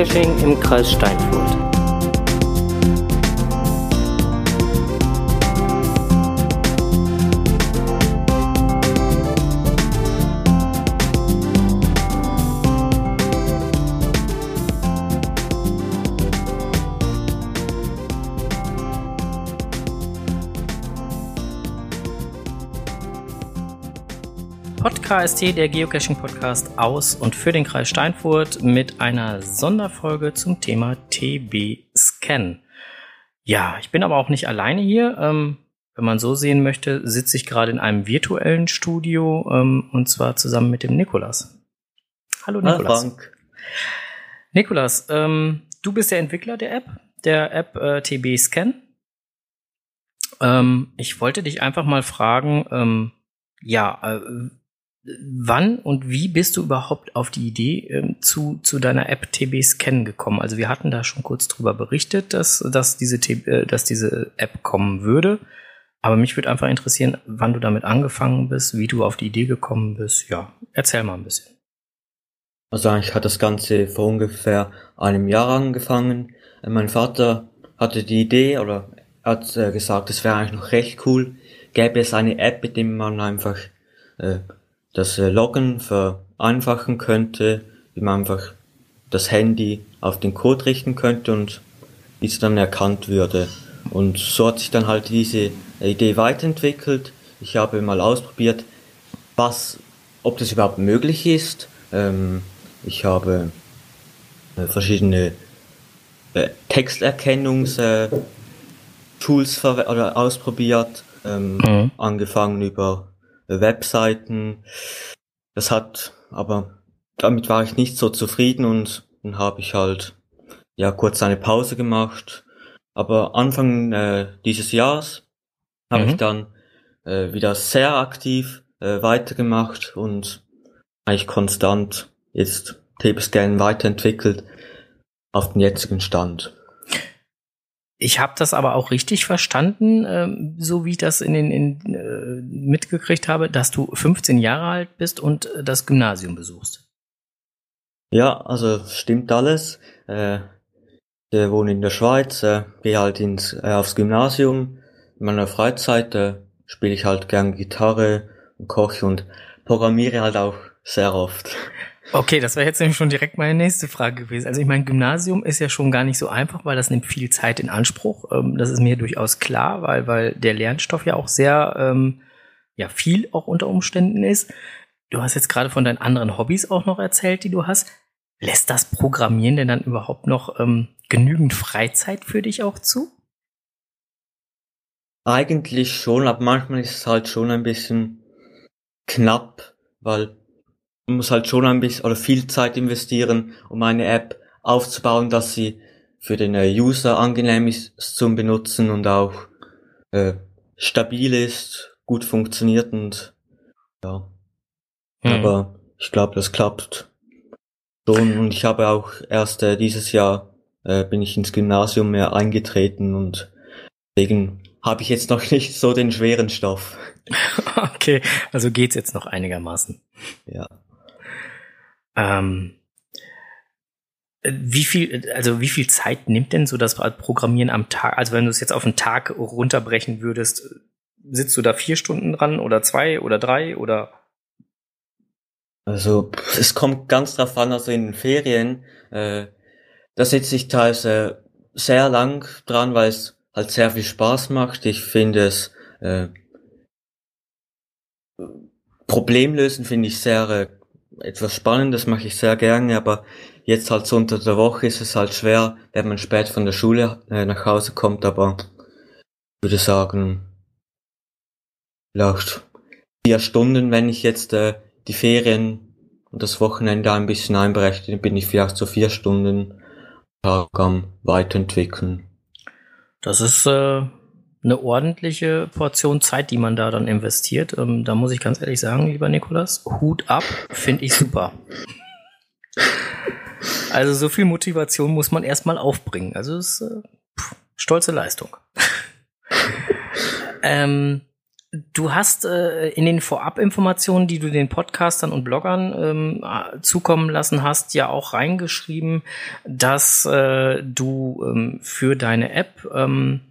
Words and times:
Geocaching 0.00 0.38
im 0.38 0.58
Kreis 0.58 0.92
Steinfurt. 0.92 1.29
KST, 25.10 25.56
der 25.56 25.68
Geocaching-Podcast 25.68 26.78
aus 26.78 27.16
und 27.16 27.34
für 27.34 27.50
den 27.50 27.64
Kreis 27.64 27.88
Steinfurt 27.88 28.62
mit 28.62 29.00
einer 29.00 29.42
Sonderfolge 29.42 30.34
zum 30.34 30.60
Thema 30.60 30.94
TB-Scan. 31.10 32.60
Ja, 33.42 33.76
ich 33.80 33.90
bin 33.90 34.04
aber 34.04 34.18
auch 34.18 34.28
nicht 34.28 34.46
alleine 34.46 34.80
hier. 34.80 35.18
Ähm, 35.18 35.56
wenn 35.96 36.04
man 36.04 36.20
so 36.20 36.36
sehen 36.36 36.62
möchte, 36.62 37.00
sitze 37.08 37.36
ich 37.36 37.44
gerade 37.44 37.72
in 37.72 37.80
einem 37.80 38.06
virtuellen 38.06 38.68
Studio 38.68 39.50
ähm, 39.52 39.90
und 39.92 40.08
zwar 40.08 40.36
zusammen 40.36 40.70
mit 40.70 40.84
dem 40.84 40.94
Nikolas. 40.94 41.60
Hallo 42.46 42.60
Nikolas. 42.60 42.78
Hallo 42.78 43.10
Frank. 43.10 43.36
Nikolas, 44.52 45.08
ähm, 45.10 45.62
du 45.82 45.90
bist 45.90 46.12
der 46.12 46.20
Entwickler 46.20 46.56
der 46.56 46.72
App, 46.72 46.86
der 47.24 47.52
App 47.52 47.74
äh, 47.74 48.00
TB 48.00 48.38
Scan. 48.38 48.74
Ähm, 50.40 50.92
ich 50.98 51.20
wollte 51.20 51.42
dich 51.42 51.62
einfach 51.62 51.84
mal 51.84 52.04
fragen, 52.04 52.64
ähm, 52.70 53.12
ja, 53.60 53.98
äh, 54.04 54.50
wann 55.02 55.78
und 55.78 56.08
wie 56.08 56.28
bist 56.28 56.56
du 56.56 56.62
überhaupt 56.62 57.16
auf 57.16 57.30
die 57.30 57.46
Idee 57.46 57.88
ähm, 57.90 58.16
zu, 58.20 58.60
zu 58.62 58.78
deiner 58.78 59.08
App 59.08 59.32
TB 59.32 59.62
Scan 59.62 60.04
gekommen? 60.04 60.40
Also 60.40 60.56
wir 60.56 60.68
hatten 60.68 60.90
da 60.90 61.04
schon 61.04 61.22
kurz 61.22 61.48
drüber 61.48 61.74
berichtet, 61.74 62.34
dass, 62.34 62.58
dass, 62.70 62.96
diese, 62.96 63.16
äh, 63.16 63.66
dass 63.66 63.84
diese 63.84 64.32
App 64.36 64.62
kommen 64.62 65.02
würde. 65.02 65.38
Aber 66.02 66.16
mich 66.16 66.36
würde 66.36 66.50
einfach 66.50 66.68
interessieren, 66.68 67.18
wann 67.26 67.52
du 67.52 67.60
damit 67.60 67.84
angefangen 67.84 68.48
bist, 68.48 68.76
wie 68.76 68.86
du 68.86 69.04
auf 69.04 69.16
die 69.16 69.26
Idee 69.26 69.46
gekommen 69.46 69.96
bist. 69.96 70.28
Ja, 70.28 70.52
erzähl 70.72 71.02
mal 71.02 71.14
ein 71.14 71.24
bisschen. 71.24 71.56
Also 72.70 72.88
eigentlich 72.88 73.14
hat 73.14 73.24
das 73.24 73.38
Ganze 73.38 73.88
vor 73.88 74.06
ungefähr 74.06 74.70
einem 74.96 75.28
Jahr 75.28 75.48
angefangen. 75.48 76.34
Äh, 76.62 76.70
mein 76.70 76.88
Vater 76.88 77.50
hatte 77.78 78.04
die 78.04 78.20
Idee 78.20 78.58
oder 78.58 78.90
hat 79.22 79.56
äh, 79.56 79.72
gesagt, 79.72 80.10
es 80.10 80.24
wäre 80.24 80.36
eigentlich 80.36 80.60
noch 80.60 80.72
recht 80.72 81.06
cool, 81.06 81.36
gäbe 81.72 82.00
es 82.00 82.14
eine 82.14 82.38
App, 82.38 82.62
mit 82.62 82.76
der 82.76 82.84
man 82.84 83.20
einfach 83.20 83.56
äh, 84.18 84.40
das 84.92 85.18
äh, 85.18 85.28
Loggen 85.28 85.80
vereinfachen 85.80 86.98
könnte, 86.98 87.62
wie 87.94 88.00
man 88.00 88.20
einfach 88.20 88.52
das 89.10 89.30
Handy 89.30 89.80
auf 90.00 90.20
den 90.20 90.34
Code 90.34 90.66
richten 90.66 90.94
könnte 90.94 91.32
und 91.32 91.60
es 92.20 92.38
dann 92.38 92.56
erkannt 92.56 93.08
würde. 93.08 93.48
Und 93.90 94.18
so 94.18 94.46
hat 94.46 94.58
sich 94.58 94.70
dann 94.70 94.86
halt 94.86 95.08
diese 95.08 95.50
Idee 95.80 96.16
weiterentwickelt. 96.16 97.12
Ich 97.40 97.56
habe 97.56 97.82
mal 97.82 98.00
ausprobiert, 98.00 98.64
was, 99.36 99.78
ob 100.22 100.38
das 100.38 100.52
überhaupt 100.52 100.78
möglich 100.78 101.26
ist. 101.26 101.68
Ähm, 101.92 102.42
ich 102.84 103.04
habe 103.04 103.50
äh, 104.56 104.66
verschiedene 104.66 105.32
äh, 106.34 106.50
Texterkennungstools 106.68 109.64
oder 109.64 110.16
ausprobiert, 110.16 111.04
ähm, 111.24 111.58
mhm. 111.58 111.90
angefangen 111.96 112.62
über 112.62 113.08
Webseiten. 113.58 114.64
Das 115.54 115.70
hat, 115.70 116.12
aber 116.30 116.82
damit 117.16 117.48
war 117.48 117.62
ich 117.62 117.76
nicht 117.76 117.96
so 117.96 118.08
zufrieden 118.08 118.64
und 118.64 119.08
dann 119.22 119.38
habe 119.38 119.60
ich 119.60 119.74
halt 119.74 120.14
ja 120.76 120.92
kurz 120.92 121.22
eine 121.22 121.36
Pause 121.36 121.76
gemacht. 121.76 122.44
Aber 122.94 123.34
Anfang 123.34 123.92
äh, 123.92 124.28
dieses 124.44 124.72
Jahres 124.72 125.26
habe 125.90 126.04
mhm. 126.04 126.10
ich 126.10 126.16
dann 126.16 126.46
äh, 127.04 127.32
wieder 127.32 127.54
sehr 127.54 127.96
aktiv 127.96 128.62
äh, 128.80 129.02
weitergemacht 129.02 129.96
und 129.96 130.44
eigentlich 131.04 131.26
konstant 131.26 132.10
jetzt 132.32 132.80
TP-Scan 133.00 133.58
weiterentwickelt 133.58 134.44
auf 135.32 135.52
den 135.52 135.60
jetzigen 135.60 136.00
Stand. 136.00 136.54
Ich 138.02 138.18
habe 138.18 138.32
das 138.34 138.54
aber 138.54 138.76
auch 138.76 138.90
richtig 138.90 139.26
verstanden, 139.26 140.06
ähm, 140.08 140.56
so 140.58 140.86
wie 140.86 140.92
ich 140.92 140.96
das 140.96 141.20
in 141.20 141.34
den 141.34 141.50
in, 141.50 141.94
äh, 141.94 142.40
mitgekriegt 142.40 143.28
habe, 143.28 143.50
dass 143.50 143.70
du 143.70 143.90
15 143.92 144.38
Jahre 144.38 144.64
alt 144.64 144.96
bist 144.96 145.20
und 145.20 145.54
äh, 145.54 145.62
das 145.62 145.84
Gymnasium 145.84 146.34
besuchst. 146.34 146.88
Ja, 148.10 148.40
also 148.40 148.82
stimmt 148.86 149.30
alles. 149.30 149.80
Äh, 150.08 150.38
ich 151.30 151.50
wohne 151.50 151.72
in 151.72 151.82
der 151.82 151.90
Schweiz, 151.90 152.42
äh, 152.42 152.64
gehe 152.82 152.98
halt 152.98 153.20
ins, 153.20 153.54
aufs 153.54 153.94
Gymnasium. 153.94 154.78
In 155.18 155.26
meiner 155.26 155.46
Freizeit 155.46 156.14
äh, 156.14 156.36
spiele 156.64 156.94
ich 156.94 157.04
halt 157.04 157.28
gern 157.28 157.54
Gitarre 157.54 158.30
und 158.56 158.66
koche 158.66 159.04
und 159.04 159.26
programmiere 159.66 160.22
halt 160.22 160.38
auch 160.38 160.56
sehr 160.82 161.14
oft. 161.14 161.54
Okay, 162.12 162.40
das 162.40 162.56
wäre 162.56 162.66
jetzt 162.66 162.80
nämlich 162.80 162.96
schon 162.96 163.08
direkt 163.08 163.38
meine 163.38 163.54
nächste 163.54 163.86
Frage 163.86 164.24
gewesen. 164.24 164.48
Also 164.48 164.60
ich 164.60 164.66
meine, 164.66 164.84
Gymnasium 164.84 165.44
ist 165.44 165.60
ja 165.60 165.68
schon 165.68 165.92
gar 165.92 166.02
nicht 166.02 166.18
so 166.18 166.28
einfach, 166.28 166.64
weil 166.64 166.74
das 166.74 166.90
nimmt 166.90 167.06
viel 167.06 167.30
Zeit 167.30 167.60
in 167.60 167.68
Anspruch. 167.68 168.32
Ähm, 168.32 168.58
das 168.58 168.70
ist 168.70 168.80
mir 168.80 168.96
durchaus 168.96 169.38
klar, 169.38 169.82
weil, 169.82 170.08
weil 170.08 170.32
der 170.34 170.54
Lernstoff 170.54 171.06
ja 171.06 171.14
auch 171.14 171.28
sehr 171.28 171.76
ähm, 171.78 172.22
ja, 172.74 172.88
viel 172.88 173.28
auch 173.30 173.46
unter 173.46 173.68
Umständen 173.68 174.24
ist. 174.24 174.52
Du 175.10 175.22
hast 175.22 175.34
jetzt 175.34 175.48
gerade 175.48 175.70
von 175.70 175.84
deinen 175.84 175.98
anderen 175.98 176.36
Hobbys 176.36 176.70
auch 176.70 176.84
noch 176.84 176.98
erzählt, 176.98 177.44
die 177.44 177.50
du 177.50 177.66
hast. 177.66 177.92
Lässt 178.40 178.70
das 178.70 178.86
Programmieren 178.86 179.56
denn 179.56 179.68
dann 179.68 179.82
überhaupt 179.82 180.26
noch 180.26 180.58
ähm, 180.58 180.88
genügend 181.08 181.52
Freizeit 181.52 182.24
für 182.24 182.42
dich 182.42 182.62
auch 182.64 182.78
zu? 182.78 183.12
Eigentlich 185.24 185.94
schon, 185.94 186.26
aber 186.26 186.42
manchmal 186.42 186.80
ist 186.80 186.96
es 186.96 187.06
halt 187.06 187.28
schon 187.28 187.50
ein 187.50 187.62
bisschen 187.62 188.24
knapp, 189.06 189.74
weil 190.00 190.36
man 191.10 191.16
muss 191.16 191.32
halt 191.32 191.48
schon 191.48 191.66
ein 191.66 191.80
bisschen 191.80 192.04
oder 192.04 192.14
viel 192.14 192.46
Zeit 192.46 192.76
investieren, 192.76 193.54
um 193.68 193.82
eine 193.82 194.06
App 194.06 194.40
aufzubauen, 194.62 195.28
dass 195.28 195.54
sie 195.54 195.80
für 196.20 196.36
den 196.36 196.54
äh, 196.54 196.72
User 196.80 197.18
angenehm 197.18 197.66
ist 197.66 197.98
zum 197.98 198.36
Benutzen 198.36 198.90
und 198.90 199.06
auch 199.08 199.48
äh, 200.12 200.34
stabil 200.76 201.34
ist, 201.34 201.96
gut 202.06 202.24
funktioniert 202.24 202.92
und 202.92 203.34
ja. 204.04 204.28
Hm. 205.22 205.32
Aber 205.32 205.74
ich 205.98 206.12
glaube, 206.12 206.36
das 206.36 206.52
klappt 206.52 207.10
schon 208.06 208.38
und 208.38 208.54
ich 208.54 208.64
habe 208.64 208.88
auch 208.88 209.12
erst 209.28 209.64
äh, 209.64 209.76
dieses 209.76 210.12
Jahr 210.12 210.54
äh, 210.84 211.04
bin 211.04 211.22
ich 211.22 211.36
ins 211.36 211.52
Gymnasium 211.52 212.12
mehr 212.12 212.34
eingetreten 212.34 213.14
und 213.16 213.50
deswegen 214.16 214.62
habe 214.82 215.02
ich 215.02 215.08
jetzt 215.08 215.28
noch 215.28 215.50
nicht 215.50 215.76
so 215.76 215.92
den 215.92 216.12
schweren 216.12 216.48
Stoff. 216.48 216.96
Okay, 217.76 218.22
also 218.50 218.70
geht's 218.70 218.94
jetzt 218.94 219.14
noch 219.14 219.26
einigermaßen. 219.26 220.00
Ja. 220.46 220.66
Ähm, 222.16 222.80
wie 224.42 224.84
viel, 224.84 225.30
also 225.32 225.60
wie 225.60 225.68
viel 225.68 225.86
Zeit 225.88 226.28
nimmt 226.28 226.52
denn 226.52 226.66
so 226.66 226.76
das 226.76 226.94
Programmieren 226.94 227.70
am 227.70 227.88
Tag? 227.88 228.16
Also 228.16 228.32
wenn 228.32 228.44
du 228.44 228.50
es 228.50 228.60
jetzt 228.60 228.72
auf 228.72 228.84
einen 228.84 228.96
Tag 228.96 229.30
runterbrechen 229.36 230.22
würdest, 230.22 230.62
sitzt 231.30 231.56
du 231.56 231.62
da 231.62 231.74
vier 231.74 231.96
Stunden 231.96 232.32
dran 232.32 232.58
oder 232.58 232.82
zwei 232.82 233.20
oder 233.20 233.38
drei 233.38 233.76
oder? 233.76 234.12
Also 235.84 236.30
es 236.58 236.74
kommt 236.74 237.08
ganz 237.08 237.36
drauf 237.36 237.56
an, 237.58 237.72
also 237.72 237.90
in 237.90 238.06
den 238.06 238.14
Ferien, 238.14 238.84
äh, 239.10 239.46
da 240.14 240.24
sitze 240.24 240.56
ich 240.56 240.68
teilweise 240.68 241.44
sehr 241.74 242.08
lang 242.08 242.46
dran, 242.66 242.94
weil 242.94 243.08
es 243.08 243.38
halt 243.54 243.70
sehr 243.70 243.90
viel 243.90 244.02
Spaß 244.02 244.50
macht. 244.50 244.86
Ich 244.86 245.02
finde 245.02 245.46
es 245.46 245.72
äh, 246.00 246.28
Problemlösen 249.06 249.84
finde 249.84 250.08
ich 250.08 250.20
sehr 250.20 250.48
äh, 250.48 250.68
etwas 251.20 251.54
Spannendes 251.54 252.06
mache 252.06 252.26
ich 252.26 252.36
sehr 252.36 252.56
gerne, 252.56 252.96
aber 252.96 253.24
jetzt 253.64 253.90
halt 253.90 254.06
so 254.06 254.16
unter 254.16 254.38
der 254.38 254.56
Woche 254.56 254.86
ist 254.86 255.00
es 255.00 255.16
halt 255.16 255.34
schwer, 255.34 255.76
wenn 255.92 256.08
man 256.08 256.18
spät 256.18 256.48
von 256.48 256.64
der 256.64 256.72
Schule 256.72 257.22
äh, 257.30 257.44
nach 257.44 257.64
Hause 257.66 257.92
kommt, 257.92 258.24
aber 258.24 258.56
ich 258.58 259.68
würde 259.68 259.78
sagen, 259.78 260.42
vielleicht 262.12 262.62
vier 263.26 263.38
Stunden, 263.38 263.90
wenn 263.90 264.08
ich 264.08 264.22
jetzt 264.22 264.52
äh, 264.52 264.74
die 265.06 265.12
Ferien 265.12 265.94
und 266.30 266.42
das 266.42 266.60
Wochenende 266.60 267.12
ein 267.12 267.26
bisschen 267.26 267.56
einberechne, 267.56 268.16
bin 268.16 268.36
ich 268.36 268.46
vielleicht 268.46 268.76
so 268.76 268.86
vier 268.86 269.10
Stunden 269.10 269.80
Tag 270.42 270.68
am 270.72 271.12
Weiterentwickeln. 271.22 272.26
Das 273.20 273.42
ist 273.42 273.66
äh, 273.66 274.02
eine 274.62 274.82
ordentliche 274.82 275.68
Portion 275.74 276.20
Zeit, 276.20 276.50
die 276.50 276.58
man 276.58 276.76
da 276.76 276.90
dann 276.90 277.08
investiert. 277.08 277.76
Ähm, 277.78 278.04
da 278.04 278.14
muss 278.14 278.32
ich 278.32 278.40
ganz 278.40 278.60
ehrlich 278.60 278.80
sagen, 278.80 279.06
lieber 279.06 279.28
Nikolas, 279.28 279.84
Hut 279.84 280.24
ab, 280.28 280.44
finde 280.70 281.04
ich 281.04 281.14
super. 281.14 281.52
Also 283.92 284.14
so 284.14 284.30
viel 284.30 284.46
Motivation 284.46 285.10
muss 285.10 285.32
man 285.32 285.42
erstmal 285.42 285.76
aufbringen. 285.76 286.34
Also 286.34 286.56
es 286.56 286.80
ist 286.80 286.90
äh, 286.90 287.08
pff, 287.38 287.54
stolze 287.76 288.10
Leistung. 288.10 288.56
ähm, 290.62 291.20
Du 291.92 292.12
hast 292.12 292.46
äh, 292.46 292.88
in 292.88 293.04
den 293.04 293.20
Vorabinformationen, 293.20 294.26
die 294.26 294.40
du 294.40 294.50
den 294.50 294.68
Podcastern 294.68 295.30
und 295.30 295.44
Bloggern 295.44 295.94
ähm, 295.96 296.44
zukommen 296.82 297.30
lassen 297.30 297.62
hast, 297.62 297.94
ja 297.94 298.08
auch 298.08 298.32
reingeschrieben, 298.32 299.22
dass 299.64 300.24
äh, 300.24 300.82
du 300.82 301.40
ähm, 301.46 301.78
für 301.80 302.16
deine 302.16 302.52
App 302.54 302.88
ähm, 302.92 303.42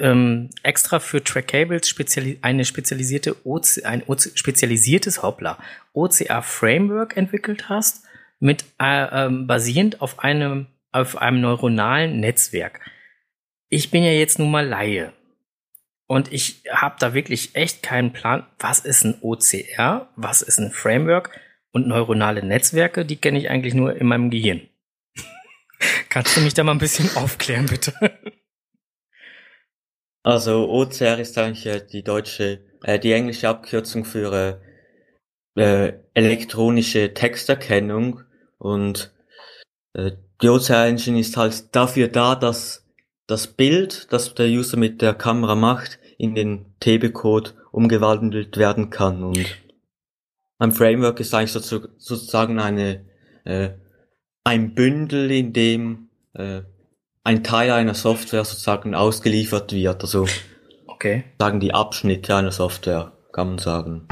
ähm, 0.00 0.50
extra 0.62 0.98
für 0.98 1.22
Trackables 1.22 1.88
speziali 1.88 2.38
eine 2.42 2.64
spezialisierte 2.64 3.36
OC 3.44 3.84
ein 3.84 4.02
OC 4.06 4.32
spezialisiertes 4.34 5.22
Hoppla 5.22 5.58
OCR 5.92 6.42
Framework 6.42 7.16
entwickelt 7.16 7.68
hast, 7.68 8.04
mit 8.38 8.64
äh, 8.80 9.26
ähm, 9.26 9.46
basierend 9.46 10.00
auf 10.00 10.18
einem 10.18 10.66
auf 10.92 11.16
einem 11.18 11.40
neuronalen 11.40 12.18
Netzwerk. 12.18 12.80
Ich 13.68 13.90
bin 13.90 14.02
ja 14.02 14.12
jetzt 14.12 14.38
nun 14.38 14.50
mal 14.50 14.66
Laie 14.66 15.12
und 16.06 16.32
ich 16.32 16.64
habe 16.72 16.96
da 16.98 17.14
wirklich 17.14 17.54
echt 17.54 17.82
keinen 17.82 18.12
Plan, 18.12 18.44
was 18.58 18.80
ist 18.80 19.04
ein 19.04 19.18
OCR, 19.20 20.08
was 20.16 20.42
ist 20.42 20.58
ein 20.58 20.72
Framework 20.72 21.30
und 21.70 21.86
neuronale 21.86 22.42
Netzwerke, 22.42 23.04
die 23.04 23.16
kenne 23.16 23.38
ich 23.38 23.48
eigentlich 23.48 23.74
nur 23.74 23.94
in 23.94 24.08
meinem 24.08 24.30
Gehirn. 24.30 24.62
Kannst 26.08 26.36
du 26.36 26.40
mich 26.40 26.54
da 26.54 26.64
mal 26.64 26.72
ein 26.72 26.78
bisschen 26.78 27.14
aufklären, 27.16 27.66
bitte? 27.66 27.94
Also 30.22 30.68
OCR 30.68 31.18
ist 31.18 31.38
eigentlich 31.38 31.66
äh, 31.66 31.80
die 31.86 32.02
deutsche, 32.02 32.60
äh, 32.82 32.98
die 32.98 33.12
englische 33.12 33.48
Abkürzung 33.48 34.04
für 34.04 34.60
äh, 35.56 35.60
äh 35.60 35.92
elektronische 36.14 37.14
Texterkennung 37.14 38.22
und 38.58 39.12
äh, 39.94 40.12
die 40.42 40.48
OCR 40.48 40.86
Engine 40.86 41.20
ist 41.20 41.36
halt 41.36 41.74
dafür 41.74 42.08
da, 42.08 42.34
dass 42.34 42.86
das 43.26 43.46
Bild, 43.46 44.12
das 44.12 44.34
der 44.34 44.48
User 44.48 44.76
mit 44.76 45.02
der 45.02 45.14
Kamera 45.14 45.54
macht, 45.54 45.98
in 46.18 46.34
den 46.34 46.74
TB-Code 46.80 47.52
umgewandelt 47.72 48.56
werden 48.56 48.90
kann. 48.90 49.22
Und 49.22 49.46
ein 50.58 50.72
Framework 50.72 51.20
ist 51.20 51.32
eigentlich 51.32 51.52
sozusagen 51.52 52.58
eine, 52.58 53.06
äh, 53.44 53.70
ein 54.44 54.74
Bündel, 54.74 55.30
in 55.30 55.52
dem 55.52 56.10
äh, 56.34 56.62
ein 57.24 57.44
Teil 57.44 57.70
einer 57.70 57.94
Software 57.94 58.44
sozusagen 58.44 58.94
ausgeliefert 58.94 59.72
wird. 59.72 60.02
Also 60.02 60.26
okay. 60.86 61.24
sagen 61.38 61.60
die 61.60 61.74
Abschnitte 61.74 62.34
einer 62.34 62.52
Software, 62.52 63.12
kann 63.32 63.48
man 63.48 63.58
sagen. 63.58 64.08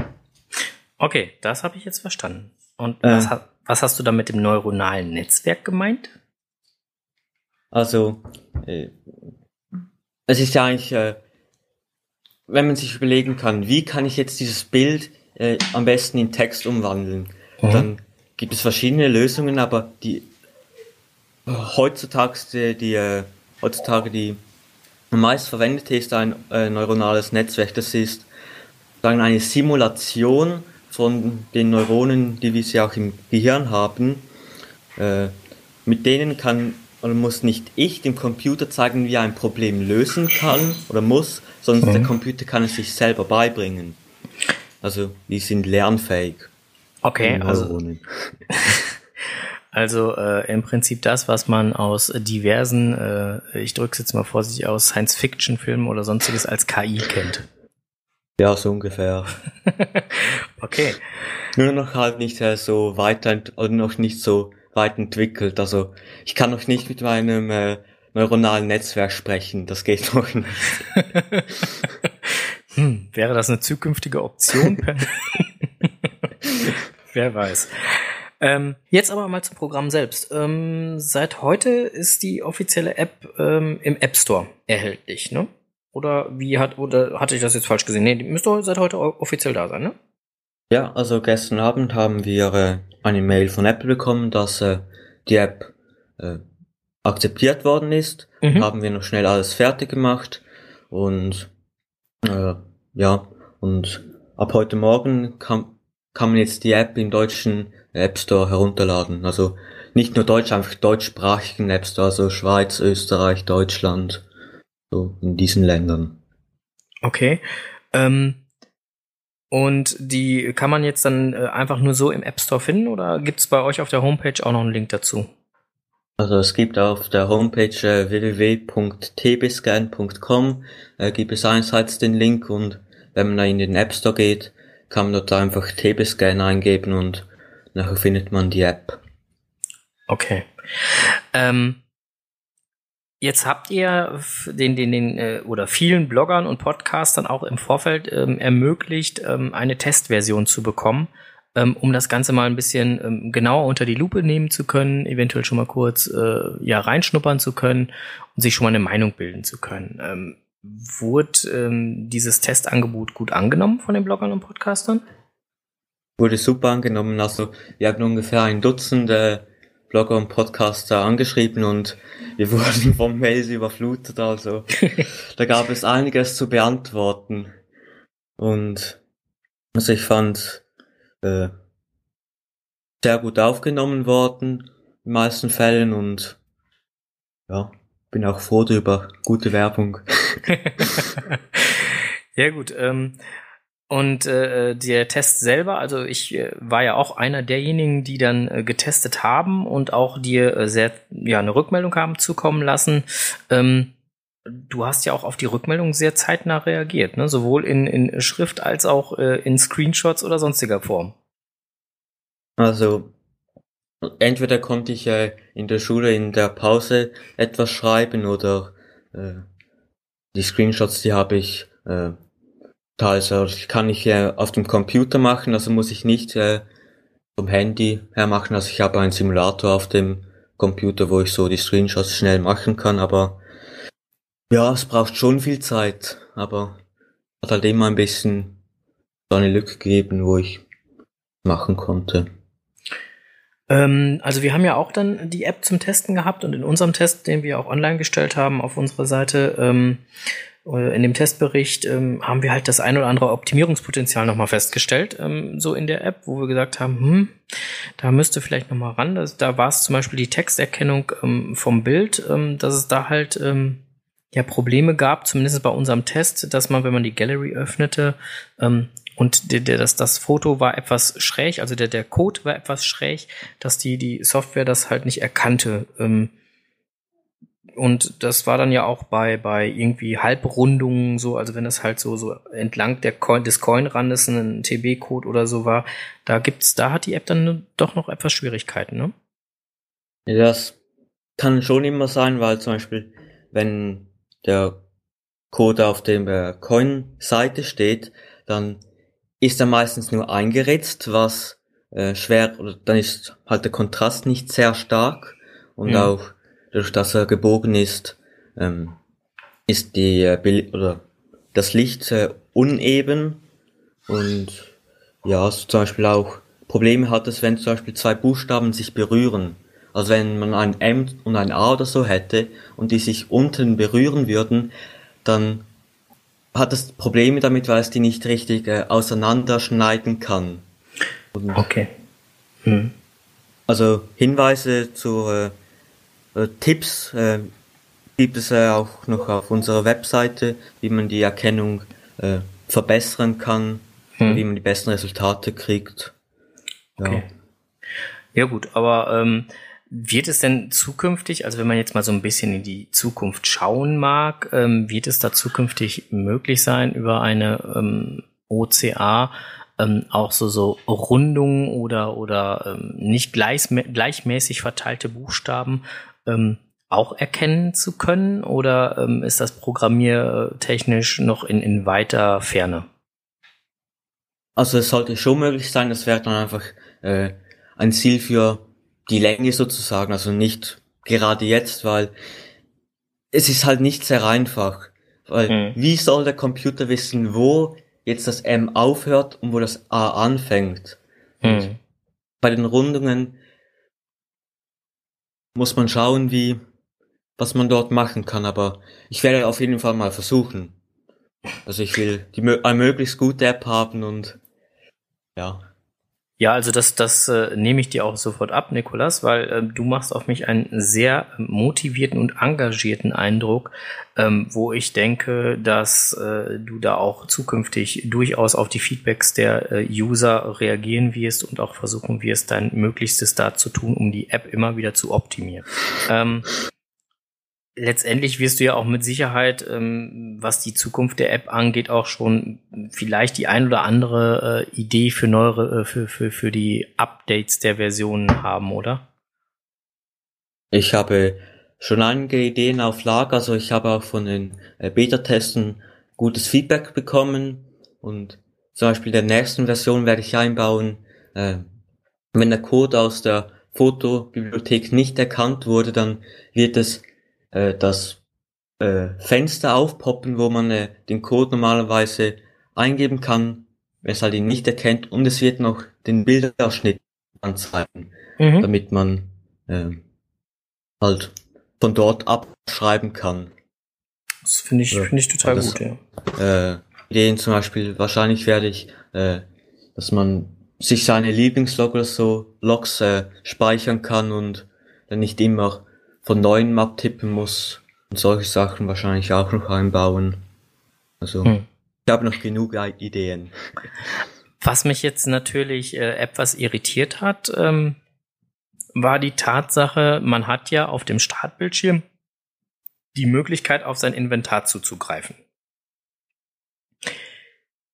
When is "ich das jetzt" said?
87.34-87.66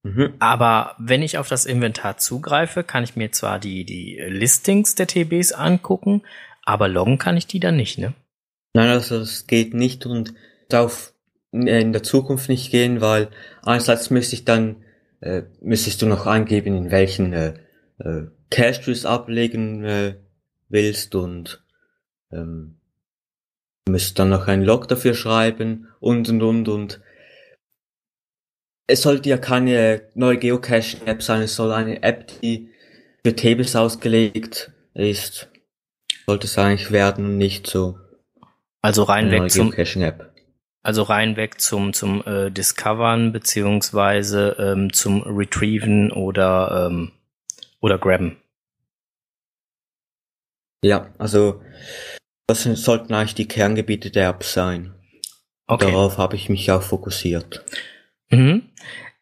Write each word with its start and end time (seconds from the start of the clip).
Mhm. 0.02 0.34
Aber 0.38 0.94
wenn 0.98 1.22
ich 1.22 1.38
auf 1.38 1.48
das 1.48 1.66
Inventar 1.66 2.18
zugreife, 2.18 2.84
kann 2.84 3.04
ich 3.04 3.16
mir 3.16 3.32
zwar 3.32 3.58
die, 3.58 3.84
die 3.84 4.18
Listings 4.28 4.94
der 4.94 5.06
TBs 5.06 5.52
angucken, 5.52 6.22
aber 6.62 6.88
loggen 6.88 7.18
kann 7.18 7.36
ich 7.36 7.46
die 7.46 7.60
dann 7.60 7.76
nicht, 7.76 7.98
ne? 7.98 8.14
Nein, 8.74 8.88
also 8.88 9.18
es 9.18 9.46
geht 9.46 9.72
nicht 9.72 10.04
und 10.04 10.34
darf 10.68 11.14
in 11.52 11.92
der 11.92 12.02
Zukunft 12.02 12.48
nicht 12.48 12.72
gehen, 12.72 13.00
weil 13.00 13.28
einerseits 13.62 14.10
müsste 14.10 14.34
ich 14.34 14.44
dann 14.44 14.84
äh, 15.20 15.44
müsstest 15.60 16.02
du 16.02 16.06
noch 16.06 16.26
eingeben, 16.26 16.76
in 16.76 16.90
welchen 16.90 17.32
äh, 17.32 17.54
äh, 17.98 18.26
Cache 18.50 18.82
du 18.84 18.90
es 18.90 19.06
ablegen 19.06 19.84
äh, 19.84 20.16
willst 20.68 21.14
und 21.14 21.64
ähm, 22.32 22.76
müsst 23.88 24.18
dann 24.18 24.30
noch 24.30 24.48
einen 24.48 24.64
Log 24.64 24.88
dafür 24.88 25.14
schreiben 25.14 25.88
und 26.00 26.28
und 26.28 26.42
und 26.42 26.68
und 26.68 27.00
es 28.86 29.02
sollte 29.02 29.30
ja 29.30 29.38
keine 29.38 30.02
neue 30.14 30.38
Geocaching-App 30.38 31.22
sein, 31.22 31.42
es 31.42 31.56
soll 31.56 31.72
eine 31.72 32.02
App, 32.02 32.32
die 32.42 32.70
für 33.24 33.34
Tables 33.34 33.76
ausgelegt 33.76 34.72
ist. 34.92 35.48
Sollte 36.26 36.46
es 36.46 36.58
eigentlich 36.58 36.90
werden 36.90 37.24
und 37.24 37.38
nicht 37.38 37.66
so. 37.66 37.98
Also 38.84 39.04
rein 39.04 39.30
weg 39.30 39.50
zum 39.50 39.70
Geocaching-App. 39.70 40.30
Also 40.82 41.04
rein 41.04 41.38
weg 41.38 41.58
zum 41.58 41.94
zum 41.94 42.22
äh, 42.26 42.50
Discovern 42.50 43.32
beziehungsweise 43.32 44.56
ähm, 44.58 44.92
zum 44.92 45.22
Retrieven 45.22 46.12
oder 46.12 46.88
ähm, 46.90 47.12
oder 47.80 47.96
Grabben. 47.96 48.36
Ja, 50.84 51.14
also 51.16 51.62
das 52.46 52.64
sollten 52.64 53.14
eigentlich 53.14 53.34
die 53.34 53.48
Kerngebiete 53.48 54.10
der 54.10 54.28
App 54.28 54.44
sein. 54.44 54.94
Okay. 55.66 55.86
Darauf 55.86 56.18
habe 56.18 56.36
ich 56.36 56.50
mich 56.50 56.70
auch 56.70 56.82
fokussiert. 56.82 57.64
Mhm. 58.28 58.68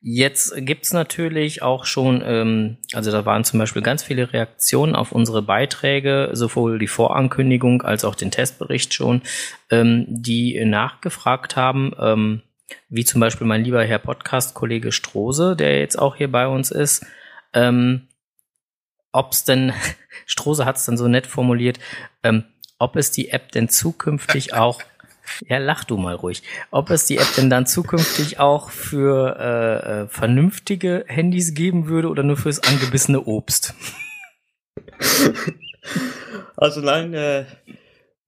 Jetzt 0.05 0.53
gibt's 0.57 0.93
natürlich 0.93 1.63
auch 1.63 1.85
schon, 1.85 2.25
ähm, 2.27 2.79
also 2.93 3.13
da 3.13 3.25
waren 3.25 3.45
zum 3.45 3.61
Beispiel 3.61 3.83
ganz 3.83 4.03
viele 4.03 4.33
Reaktionen 4.33 4.97
auf 4.97 5.13
unsere 5.13 5.43
Beiträge, 5.43 6.31
sowohl 6.33 6.81
die 6.81 6.89
Vorankündigung 6.89 7.83
als 7.83 8.05
auch 8.05 8.17
den 8.17 8.33
Testbericht 8.33 8.95
schon, 8.95 9.23
ähm, 9.71 10.07
die 10.09 10.65
nachgefragt 10.65 11.55
haben, 11.55 11.93
ähm, 12.01 12.43
wie 12.89 13.05
zum 13.05 13.21
Beispiel 13.21 13.47
mein 13.47 13.63
lieber 13.63 13.85
Herr 13.85 14.01
Podcast-Kollege 14.01 14.91
Strose, 14.91 15.55
der 15.55 15.79
jetzt 15.79 15.97
auch 15.97 16.17
hier 16.17 16.33
bei 16.33 16.49
uns 16.49 16.73
ist, 16.73 17.07
ähm, 17.53 18.09
ob's 19.13 19.45
denn, 19.45 19.73
Strose 20.27 20.65
hat's 20.65 20.85
dann 20.85 20.97
so 20.97 21.07
nett 21.07 21.29
formuliert, 21.29 21.79
ähm, 22.25 22.43
ob 22.81 22.97
es 22.97 23.13
die 23.13 23.29
App 23.29 23.53
denn 23.53 23.69
zukünftig 23.69 24.55
auch 24.55 24.83
ja, 25.47 25.59
lach 25.59 25.85
du 25.85 25.97
mal 25.97 26.15
ruhig. 26.15 26.43
Ob 26.71 26.91
es 26.91 27.07
die 27.07 27.19
App 27.19 27.35
denn 27.37 27.51
dann 27.51 27.67
zukünftig 27.67 28.39
auch 28.39 28.71
für 28.71 29.37
äh, 29.39 30.03
äh, 30.03 30.09
vernünftige 30.09 31.05
Handys 31.09 31.55
geben 31.55 31.89
würde 31.89 32.09
oder 32.09 32.23
nur 32.23 32.37
fürs 32.37 32.63
angebissene 32.63 33.23
Obst? 33.23 33.75
Also 36.57 36.81
nein, 36.81 37.13
äh, 37.13 37.45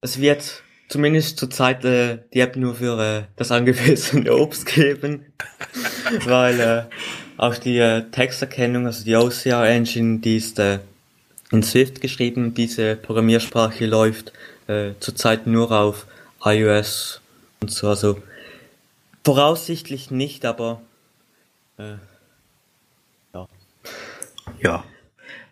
es 0.01 0.19
wird 0.19 0.61
zumindest 0.89 1.39
zurzeit 1.39 1.85
äh, 1.85 2.19
die 2.33 2.41
App 2.41 2.57
nur 2.57 2.75
für 2.75 2.99
äh, 2.99 3.23
das 3.37 3.51
angebissene 3.51 4.33
Obst 4.35 4.65
geben, 4.65 5.25
weil 6.25 6.59
äh, 6.59 6.83
auch 7.37 7.55
die 7.55 7.77
äh, 7.77 8.03
Texterkennung, 8.11 8.85
also 8.85 9.05
die 9.05 9.15
OCR 9.15 9.67
Engine, 9.67 10.19
die 10.19 10.37
ist 10.37 10.59
äh, 10.59 10.79
in 11.51 11.63
Swift 11.63 12.01
geschrieben, 12.01 12.53
diese 12.53 12.95
Programmiersprache 12.95 13.85
läuft 13.85 14.33
äh, 14.67 14.91
zurzeit 14.99 15.47
nur 15.47 15.71
auf 15.71 16.05
iOS 16.45 17.21
und 17.61 17.71
so. 17.71 17.89
Also 17.89 18.21
voraussichtlich 19.23 20.11
nicht, 20.11 20.45
aber 20.45 20.81
äh, 21.77 21.95
ja. 23.33 23.47
Ja. 24.59 24.83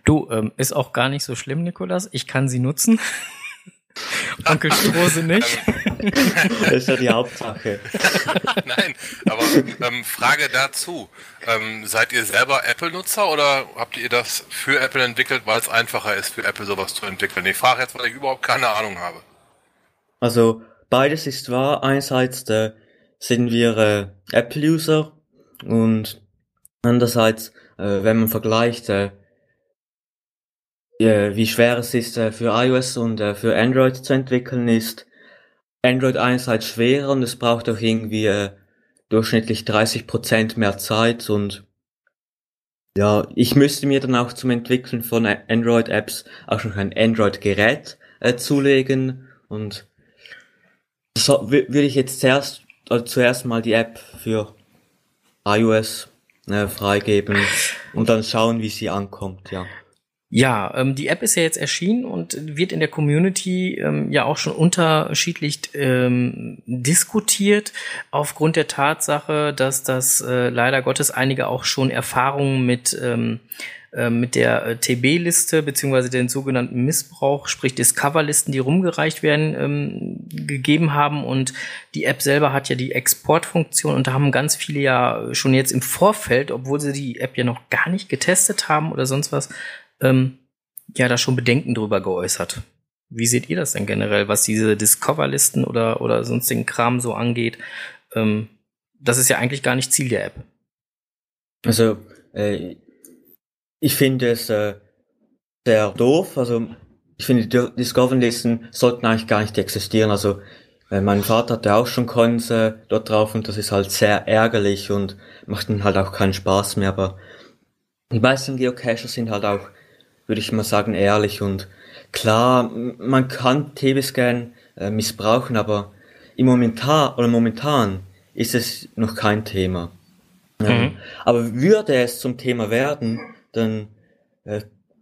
Du, 0.06 0.30
ähm, 0.32 0.52
ist 0.58 0.74
auch 0.74 0.94
gar 0.94 1.10
nicht 1.10 1.24
so 1.24 1.36
schlimm, 1.36 1.64
Nikolas. 1.64 2.10
Ich 2.12 2.28
kann 2.28 2.50
sie 2.50 2.60
nutzen. 2.60 3.00
Onkel 4.46 4.72
Strose 4.72 5.24
nicht. 5.24 5.60
das 6.62 6.72
ist 6.72 6.88
ja 6.88 6.96
die 6.98 7.10
Hauptsache. 7.10 7.80
Nein, 8.66 8.96
aber 9.30 9.44
ähm, 9.88 10.04
Frage 10.04 10.50
dazu. 10.52 11.10
Ähm, 11.46 11.86
seid 11.86 12.12
ihr 12.12 12.26
selber 12.26 12.68
Apple-Nutzer 12.68 13.30
oder 13.30 13.66
habt 13.76 13.98
ihr 13.98 14.10
das 14.10 14.46
für 14.50 14.80
Apple 14.80 15.04
entwickelt, 15.04 15.44
weil 15.46 15.60
es 15.60 15.70
einfacher 15.70 16.16
ist, 16.16 16.34
für 16.34 16.44
Apple 16.44 16.66
sowas 16.66 16.96
zu 16.96 17.06
entwickeln? 17.06 17.46
Ich 17.46 17.58
frage 17.58 17.82
jetzt, 17.82 17.98
weil 17.98 18.08
ich 18.08 18.16
überhaupt 18.16 18.42
keine 18.44 18.70
Ahnung 18.70 18.98
habe. 18.98 19.22
Also 20.20 20.64
beides 20.94 21.26
ist 21.26 21.50
wahr. 21.50 21.84
Einerseits 21.84 22.48
äh, 22.52 22.74
sind 23.18 23.50
wir 23.50 23.78
äh, 23.78 24.08
Apple-User 24.32 25.18
und 25.66 26.22
andererseits, 26.84 27.50
äh, 27.80 28.04
wenn 28.04 28.18
man 28.18 28.28
vergleicht, 28.28 28.90
äh, 28.90 29.10
wie 31.00 31.48
schwer 31.48 31.80
es 31.80 31.96
ist 31.96 32.16
äh, 32.18 32.32
für 32.32 32.50
iOS 32.50 32.98
und 32.98 33.20
äh, 33.20 33.34
für 33.34 33.58
Android 33.58 33.96
zu 33.96 34.14
entwickeln, 34.14 34.68
ist 34.68 35.08
Android 35.82 36.16
einerseits 36.16 36.68
schwerer 36.68 37.10
und 37.10 37.24
es 37.24 37.38
braucht 37.38 37.70
auch 37.70 37.80
irgendwie 37.80 38.28
äh, 38.28 38.52
durchschnittlich 39.10 39.62
30% 39.62 40.60
mehr 40.60 40.78
Zeit 40.78 41.28
und 41.28 41.66
ja, 42.96 43.28
ich 43.34 43.56
müsste 43.56 43.88
mir 43.88 44.00
dann 44.00 44.14
auch 44.14 44.32
zum 44.32 44.52
Entwickeln 44.52 45.02
von 45.02 45.26
Android-Apps 45.26 46.26
auch 46.46 46.64
noch 46.64 46.76
ein 46.76 46.96
Android-Gerät 46.96 47.98
äh, 48.20 48.36
zulegen 48.36 49.28
und 49.48 49.88
so, 51.18 51.50
würde 51.50 51.82
ich 51.82 51.96
jetzt 51.96 52.20
zuerst, 52.20 52.64
also 52.90 53.06
zuerst 53.06 53.46
mal 53.46 53.62
die 53.62 53.74
App 53.74 54.00
für 54.00 54.56
iOS 55.46 56.10
äh, 56.50 56.68
freigeben 56.68 57.38
und 57.94 58.10
dann 58.10 58.24
schauen, 58.24 58.62
wie 58.62 58.70
sie 58.70 58.90
ankommt, 58.90 59.52
ja. 59.52 59.66
Ja, 60.36 60.74
ähm, 60.76 60.96
die 60.96 61.10
App 61.10 61.22
ist 61.22 61.36
ja 61.36 61.44
jetzt 61.44 61.58
erschienen 61.58 62.06
und 62.06 62.36
wird 62.58 62.72
in 62.72 62.80
der 62.80 62.90
Community 62.90 63.76
ähm, 63.76 64.12
ja 64.12 64.26
auch 64.26 64.38
schon 64.38 64.54
unterschiedlich 64.54 65.60
ähm, 65.76 66.64
diskutiert, 66.66 67.72
aufgrund 68.10 68.56
der 68.56 68.68
Tatsache, 68.68 69.54
dass 69.54 69.84
das 69.84 70.22
äh, 70.22 70.50
leider 70.50 70.82
Gottes 70.82 71.12
einige 71.12 71.48
auch 71.50 71.66
schon 71.66 71.92
Erfahrungen 71.92 72.66
mit 72.66 73.00
ähm, 73.00 73.42
äh, 73.44 73.83
mit 74.10 74.36
der 74.36 74.66
äh, 74.66 74.76
TB-Liste 74.76 75.62
beziehungsweise 75.62 76.10
den 76.10 76.28
sogenannten 76.28 76.84
Missbrauch, 76.84 77.48
sprich 77.48 77.76
Discover-Listen, 77.76 78.52
die 78.52 78.60
rumgereicht 78.60 79.22
werden, 79.22 79.56
ähm, 79.56 80.48
gegeben 80.48 80.94
haben. 80.94 81.24
Und 81.24 81.54
die 81.94 82.06
App 82.06 82.22
selber 82.22 82.54
hat 82.54 82.70
ja 82.70 82.76
die 82.76 82.92
Exportfunktion 82.92 83.96
und 83.96 84.08
da 84.08 84.14
haben 84.14 84.32
ganz 84.32 84.56
viele 84.56 84.80
ja 84.80 85.30
schon 85.34 85.54
jetzt 85.54 85.72
im 85.72 85.82
Vorfeld, 85.82 86.52
obwohl 86.52 86.80
sie 86.80 86.94
die 86.94 87.20
App 87.20 87.38
ja 87.38 87.44
noch 87.44 87.70
gar 87.70 87.90
nicht 87.90 88.10
getestet 88.10 88.68
haben 88.68 88.92
oder 88.92 89.06
sonst 89.06 89.32
was, 89.32 89.50
ähm, 90.02 90.40
ja 90.96 91.08
da 91.08 91.18
schon 91.18 91.36
Bedenken 91.36 91.76
drüber 91.76 92.02
geäußert. 92.02 92.62
Wie 93.10 93.28
seht 93.28 93.48
ihr 93.50 93.58
das 93.58 93.74
denn 93.74 93.86
generell, 93.86 94.28
was 94.28 94.44
diese 94.44 94.76
Discover-Listen 94.76 95.66
oder, 95.66 96.02
oder 96.02 96.24
sonstigen 96.24 96.66
Kram 96.66 97.00
so 97.00 97.14
angeht? 97.14 97.60
Ähm, 98.16 98.50
das 99.00 99.20
ist 99.20 99.30
ja 99.30 99.38
eigentlich 99.38 99.62
gar 99.62 99.76
nicht 99.76 99.94
Ziel 99.94 100.10
der 100.10 100.26
App. 100.26 100.34
Also, 101.66 101.98
äh, 102.34 102.76
ich 103.84 103.96
finde 103.96 104.32
es 104.32 104.50
äh, 104.50 104.76
sehr 105.68 105.90
doof. 105.90 106.38
Also 106.38 106.68
ich 107.18 107.26
finde, 107.26 107.48
die 107.48 107.76
Discovery-Listen 107.76 108.70
sollten 108.72 109.06
eigentlich 109.06 109.28
gar 109.28 109.42
nicht 109.42 109.58
existieren. 109.58 110.10
Also 110.10 110.40
äh, 110.90 111.02
mein 111.02 111.22
Vater 111.22 111.56
hatte 111.56 111.76
auch 111.76 111.88
schon 111.88 112.06
Coins 112.06 112.50
äh, 112.50 112.76
dort 112.88 113.10
drauf 113.10 113.36
und 113.36 113.50
das 113.50 113.58
ist 113.58 113.74
halt 113.74 113.92
sehr 113.92 114.26
ärgerlich 114.26 114.90
und 114.90 115.18
macht 115.48 115.70
dann 115.70 115.84
halt 115.84 115.98
auch 115.98 116.14
keinen 116.14 116.34
Spaß 116.34 116.78
mehr. 116.78 116.88
Aber 116.88 117.18
die 118.14 118.22
meisten 118.22 118.56
Geocacher 118.56 119.10
sind 119.10 119.30
halt 119.30 119.44
auch, 119.44 119.68
würde 120.28 120.40
ich 120.40 120.54
mal 120.54 120.64
sagen, 120.64 120.94
ehrlich 120.94 121.42
und 121.42 121.68
klar, 122.14 122.72
man 122.72 123.28
kann 123.28 123.76
TB-Scan 123.76 124.54
äh, 124.78 124.92
missbrauchen, 124.92 125.58
aber 125.58 125.92
im 126.38 126.46
Momentan 126.46 127.16
oder 127.16 127.28
momentan 127.28 128.00
ist 128.34 128.56
es 128.56 128.88
noch 128.96 129.16
kein 129.16 129.44
Thema. 129.44 129.92
Mhm. 130.60 130.68
Ähm, 130.68 130.98
aber 131.26 131.54
würde 131.54 131.96
es 131.96 132.22
zum 132.22 132.38
Thema 132.38 132.70
werden, 132.70 133.20
dann 133.54 133.88
äh, 134.46 134.62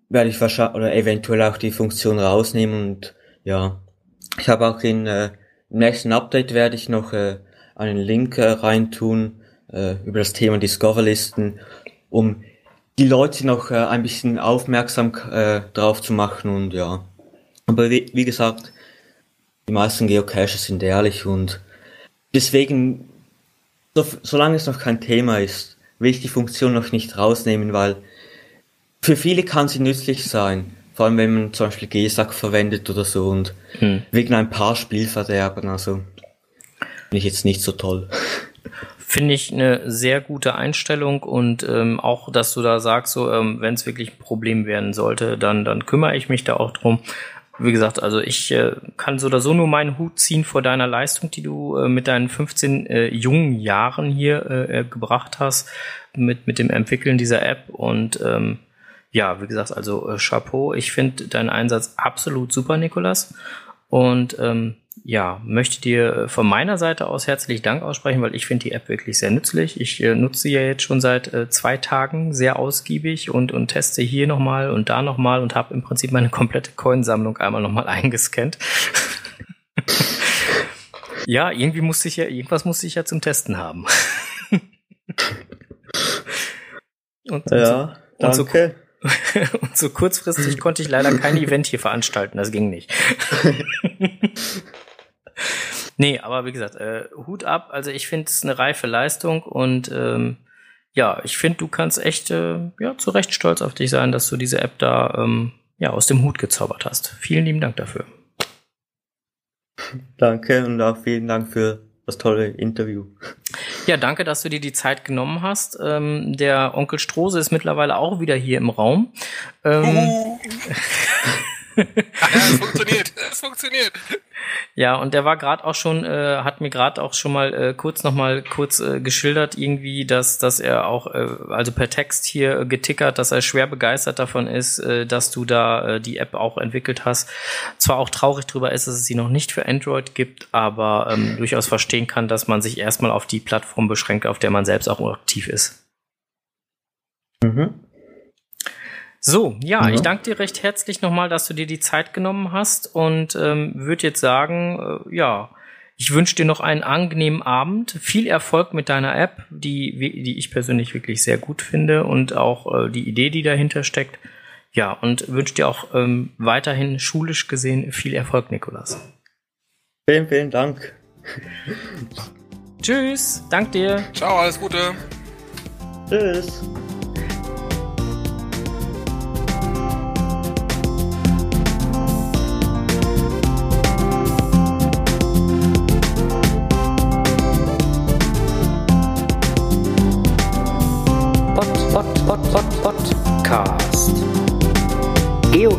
werde 0.10 0.30
ich 0.30 0.40
wahrscheinlich 0.40 0.76
oder 0.76 0.94
eventuell 0.96 1.42
auch 1.42 1.58
die 1.58 1.72
Funktion 1.72 2.20
rausnehmen 2.20 2.90
und 2.90 3.16
ja, 3.44 3.82
ich 4.40 4.48
habe 4.50 4.68
auch 4.68 4.82
in 4.82 5.08
äh, 5.08 5.32
im 5.70 5.80
nächsten 5.80 6.12
Update 6.12 6.54
werde 6.54 6.76
ich 6.76 6.90
noch 6.90 7.14
äh, 7.14 7.38
einen 7.76 7.98
Link 7.98 8.38
äh, 8.38 8.46
reintun 8.46 9.42
äh, 9.72 9.96
über 10.06 10.20
das 10.20 10.34
Thema 10.34 10.58
Discover-Listen, 10.58 11.60
um 12.10 12.44
die 13.00 13.08
Leute 13.08 13.48
noch 13.48 13.72
äh, 13.72 13.76
ein 13.76 14.04
bisschen 14.04 14.38
aufmerksam 14.38 15.14
äh, 15.32 15.62
drauf 15.74 16.02
zu 16.02 16.14
machen 16.14 16.54
und 16.54 16.74
ja. 16.74 17.06
Aber 17.68 17.90
wie, 17.90 18.12
wie 18.14 18.26
gesagt, 18.26 18.74
die 19.70 19.74
meisten 19.74 20.08
Geocaches 20.08 20.66
sind 20.66 20.84
ehrlich 20.84 21.26
und 21.26 21.62
deswegen, 22.34 23.10
so, 23.96 24.06
solange 24.24 24.58
es 24.58 24.68
noch 24.68 24.80
kein 24.80 25.00
Thema 25.00 25.40
ist, 25.40 25.78
will 26.00 26.12
ich 26.12 26.22
die 26.22 26.28
Funktion 26.28 26.74
noch 26.74 26.92
nicht 26.92 27.18
rausnehmen, 27.18 27.72
weil 27.72 27.96
für 29.04 29.16
viele 29.16 29.44
kann 29.44 29.68
sie 29.68 29.80
nützlich 29.80 30.26
sein. 30.26 30.76
Vor 30.94 31.06
allem, 31.06 31.18
wenn 31.18 31.34
man 31.34 31.54
zum 31.54 31.68
Beispiel 31.68 31.88
GESAC 31.88 32.34
verwendet 32.34 32.90
oder 32.90 33.06
so 33.06 33.30
und 33.30 33.56
hm. 33.80 34.04
wegen 34.12 34.34
ein 34.34 34.50
paar 34.50 34.76
Spielverderben, 34.76 35.70
also 35.70 36.02
finde 37.10 37.18
ich 37.18 37.24
jetzt 37.24 37.46
nicht 37.46 37.62
so 37.62 37.72
toll. 37.72 38.10
Finde 39.00 39.34
ich 39.34 39.52
eine 39.52 39.90
sehr 39.90 40.22
gute 40.22 40.56
Einstellung 40.56 41.24
und 41.24 41.64
ähm, 41.64 42.00
auch, 42.00 42.32
dass 42.32 42.54
du 42.54 42.62
da 42.62 42.80
sagst, 42.80 43.14
so 43.14 43.32
ähm, 43.32 43.60
wenn 43.60 43.74
es 43.74 43.86
wirklich 43.86 44.12
ein 44.12 44.20
Problem 44.20 44.66
werden 44.66 44.94
sollte, 44.94 45.38
dann 45.38 45.66
dann 45.66 45.86
kümmere 45.86 46.16
ich 46.16 46.30
mich 46.30 46.44
da 46.44 46.54
auch 46.54 46.72
drum. 46.72 47.00
wie 47.60 47.72
gesagt, 47.72 48.02
also 48.02 48.20
ich 48.20 48.52
äh, 48.52 48.74
kann 48.98 49.20
so 49.20 49.28
oder 49.28 49.42
so 49.42 49.54
nur 49.54 49.68
meinen 49.68 49.98
Hut 49.98 50.20
ziehen 50.20 50.46
vor 50.46 50.62
deiner 50.62 50.88
Leistung, 50.88 51.32
die 51.32 51.42
du 51.42 51.78
äh, 51.78 51.90
mit 51.90 52.08
deinen 52.08 52.30
15 52.30 52.86
äh, 52.86 53.08
jungen 53.08 53.60
Jahren 53.60 54.12
hier 54.12 54.46
äh, 54.50 54.80
äh, 54.80 54.84
gebracht 54.84 55.40
hast, 55.40 55.68
mit, 56.16 56.48
mit 56.48 56.60
dem 56.60 56.70
Entwickeln 56.70 57.18
dieser 57.18 57.44
App 57.46 57.70
und 57.70 58.20
ähm, 58.24 58.60
ja, 59.12 59.42
wie 59.42 59.48
gesagt, 59.48 59.76
also 59.76 60.10
äh, 60.10 60.18
Chapeau. 60.18 60.74
Ich 60.74 60.92
finde 60.92 61.28
deinen 61.28 61.50
Einsatz 61.50 61.94
absolut 61.98 62.54
super, 62.54 62.78
Nikolas. 62.78 63.34
Und 63.90 64.38
ähm, 64.40 64.76
ja, 65.04 65.42
möchte 65.44 65.82
dir 65.82 66.16
äh, 66.16 66.28
von 66.30 66.48
meiner 66.48 66.78
Seite 66.78 67.08
aus 67.08 67.28
herzlich 67.28 67.62
Dank 67.62 67.84
aussprechen, 67.84 68.22
weil 68.22 68.36
ich 68.36 68.46
finde 68.46 68.64
die 68.64 68.72
App 68.72 68.88
wirklich 68.88 69.20
sehr 69.20 69.32
nützlich. 69.32 69.82
Ich 69.82 70.02
äh, 70.02 70.16
nutze 70.16 70.44
sie 70.44 70.54
ja 70.54 70.62
jetzt 70.62 70.84
schon 70.84 71.02
seit 71.02 71.34
äh, 71.34 71.50
zwei 71.50 71.76
Tagen 71.78 72.34
sehr 72.34 72.58
ausgiebig 72.58 73.30
und, 73.30 73.52
und 73.52 73.68
teste 73.68 74.02
hier 74.02 74.28
nochmal 74.28 74.72
und 74.72 74.90
da 74.90 75.02
nochmal 75.02 75.42
und 75.42 75.56
habe 75.56 75.74
im 75.74 75.82
Prinzip 75.82 76.12
meine 76.12 76.30
komplette 76.30 76.72
Coinsammlung 76.76 77.38
einmal 77.38 77.62
nochmal 77.62 77.88
eingescannt. 77.90 78.58
ja, 81.26 81.52
irgendwie 81.52 81.82
musste 81.82 82.08
ich 82.08 82.16
ja, 82.18 82.26
irgendwas 82.26 82.64
musste 82.64 82.88
ich 82.88 82.96
ja 82.96 83.04
zum 83.04 83.20
Testen 83.20 83.58
haben. 83.58 83.86
und, 87.30 87.44
ja, 87.52 87.98
und 88.20 88.36
so, 88.36 88.44
danke. 88.44 88.76
und 89.62 89.78
so 89.78 89.90
kurzfristig 89.90 90.60
konnte 90.60 90.82
ich 90.82 90.90
leider 90.90 91.16
kein 91.18 91.38
Event 91.38 91.68
hier 91.68 91.80
veranstalten, 91.80 92.38
das 92.38 92.52
ging 92.52 92.70
nicht. 92.70 92.94
nee, 95.98 96.20
aber 96.20 96.46
wie 96.46 96.52
gesagt, 96.52 96.76
äh, 96.76 97.06
Hut 97.16 97.44
ab. 97.44 97.70
Also 97.72 97.90
ich 97.90 98.08
finde 98.08 98.28
es 98.28 98.44
eine 98.44 98.60
reife 98.60 98.88
Leistung 98.88 99.42
und 99.44 99.92
ähm, 99.92 100.38
ja, 100.94 101.22
ich 101.24 101.38
finde, 101.38 101.58
du 101.58 101.68
kannst 101.68 102.04
echt 102.04 102.32
äh, 102.32 102.60
ja, 102.80 102.98
zu 102.98 103.12
Recht 103.12 103.34
stolz 103.34 103.62
auf 103.62 103.74
dich 103.74 103.90
sein, 103.90 104.12
dass 104.12 104.30
du 104.30 104.38
diese 104.38 104.62
App 104.62 104.78
da 104.78 105.16
ähm, 105.18 105.54
ja, 105.78 105.92
aus 105.92 106.06
dem 106.06 106.22
Hut 106.24 106.38
gezaubert 106.38 106.86
hast. 106.86 107.16
Vielen 107.20 107.46
lieben 107.46 107.62
Dank 107.62 107.78
dafür. 107.78 108.06
Danke 110.18 110.64
und 110.66 110.80
auch 110.82 110.98
vielen 110.98 111.28
Dank 111.28 111.52
für 111.52 111.82
das 112.06 112.18
tolle 112.18 112.48
Interview. 112.48 113.06
Ja, 113.88 113.98
danke, 113.98 114.24
dass 114.24 114.42
du 114.42 114.50
dir 114.50 114.60
die 114.60 114.74
Zeit 114.74 115.06
genommen 115.06 115.42
hast. 115.42 115.78
Ähm, 115.82 116.36
der 116.38 116.74
Onkel 116.76 117.00
Strose 117.00 117.40
ist 117.40 117.52
mittlerweile 117.52 117.98
auch 117.98 118.20
wieder 118.20 118.36
hier 118.36 118.58
im 118.58 118.70
Raum. 118.70 119.12
Ähm, 119.64 120.40
ja, 121.82 122.04
es 122.34 122.60
funktioniert, 122.60 123.14
es 123.32 123.40
funktioniert. 123.40 123.92
Ja, 124.76 124.96
und 124.96 125.14
der 125.14 125.26
war 125.26 125.38
gerade 125.38 125.64
auch 125.64 125.76
schon, 125.76 126.06
äh, 126.06 126.42
hat 126.44 126.62
mir 126.62 126.70
gerade 126.70 127.02
auch 127.02 127.14
schon 127.14 127.34
mal 127.34 127.54
äh, 127.54 127.74
kurz 127.74 128.04
noch 128.04 128.14
mal 128.14 128.42
kurz 128.42 128.80
äh, 128.80 129.00
geschildert 129.00 129.58
irgendwie, 129.58 130.06
dass 130.06 130.40
dass 130.40 130.60
er 130.60 130.88
auch 130.88 131.08
äh, 131.08 131.28
also 131.50 131.72
per 131.72 131.90
Text 131.90 132.26
hier 132.26 132.60
äh, 132.60 132.66
getickert, 132.66 133.18
dass 133.18 133.32
er 133.32 133.42
schwer 133.42 133.68
begeistert 133.68 134.20
davon 134.20 134.48
ist, 134.48 134.80
äh, 134.80 135.06
dass 135.06 135.32
du 135.32 135.46
da 135.46 135.96
äh, 135.96 136.02
die 136.02 136.18
App 136.18 136.34
auch 136.34 136.58
entwickelt 136.58 137.06
hast. 137.06 137.30
Zwar 137.78 137.98
auch 137.98 138.10
traurig 138.10 138.46
drüber 138.46 138.72
ist, 138.72 138.88
dass 138.88 138.96
es 138.96 139.06
sie 139.06 139.16
noch 139.16 139.30
nicht 139.30 139.52
für 139.52 139.66
Android 139.68 140.16
gibt, 140.16 140.48
aber 140.52 141.10
ähm, 141.12 141.38
durchaus 141.38 141.68
verstehen 141.68 142.08
kann, 142.08 142.28
dass 142.28 142.48
man 142.48 142.62
sich 142.62 142.78
erstmal 142.80 143.12
auf 143.12 143.26
die 143.26 143.40
Plattform 143.40 143.88
beschränkt, 143.88 144.26
auf 144.26 144.40
der 144.40 144.52
man 144.52 144.66
selbst 144.66 144.88
auch 144.88 145.00
aktiv 145.14 145.48
ist. 145.48 145.86
Mhm. 147.44 147.74
So, 149.24 149.56
ja, 149.62 149.88
ja, 149.88 149.94
ich 149.94 150.02
danke 150.02 150.24
dir 150.24 150.40
recht 150.40 150.64
herzlich 150.64 151.04
nochmal, 151.04 151.30
dass 151.30 151.48
du 151.48 151.54
dir 151.54 151.68
die 151.68 151.80
Zeit 151.80 152.12
genommen 152.12 152.52
hast 152.52 152.96
und 152.96 153.36
ähm, 153.36 153.74
würde 153.76 154.08
jetzt 154.08 154.20
sagen, 154.20 155.04
äh, 155.06 155.16
ja, 155.16 155.52
ich 155.96 156.12
wünsche 156.12 156.34
dir 156.36 156.46
noch 156.46 156.60
einen 156.60 156.82
angenehmen 156.82 157.44
Abend, 157.44 157.92
viel 157.92 158.26
Erfolg 158.26 158.74
mit 158.74 158.90
deiner 158.90 159.16
App, 159.16 159.46
die, 159.52 160.24
die 160.24 160.40
ich 160.40 160.50
persönlich 160.50 160.96
wirklich 160.96 161.22
sehr 161.22 161.38
gut 161.38 161.62
finde 161.62 162.06
und 162.06 162.36
auch 162.36 162.86
äh, 162.86 162.90
die 162.90 163.08
Idee, 163.08 163.30
die 163.30 163.44
dahinter 163.44 163.84
steckt. 163.84 164.18
Ja, 164.74 164.94
und 164.94 165.32
wünsche 165.32 165.54
dir 165.54 165.68
auch 165.68 165.94
ähm, 165.94 166.32
weiterhin 166.40 166.98
schulisch 166.98 167.48
gesehen 167.48 167.92
viel 167.92 168.16
Erfolg, 168.16 168.50
Nikolas. 168.50 169.00
Vielen, 170.10 170.28
vielen 170.28 170.50
Dank. 170.50 170.96
Tschüss, 172.82 173.44
dank 173.52 173.72
dir. 173.72 174.04
Ciao, 174.14 174.40
alles 174.40 174.60
Gute. 174.60 174.96
Tschüss. 176.10 176.64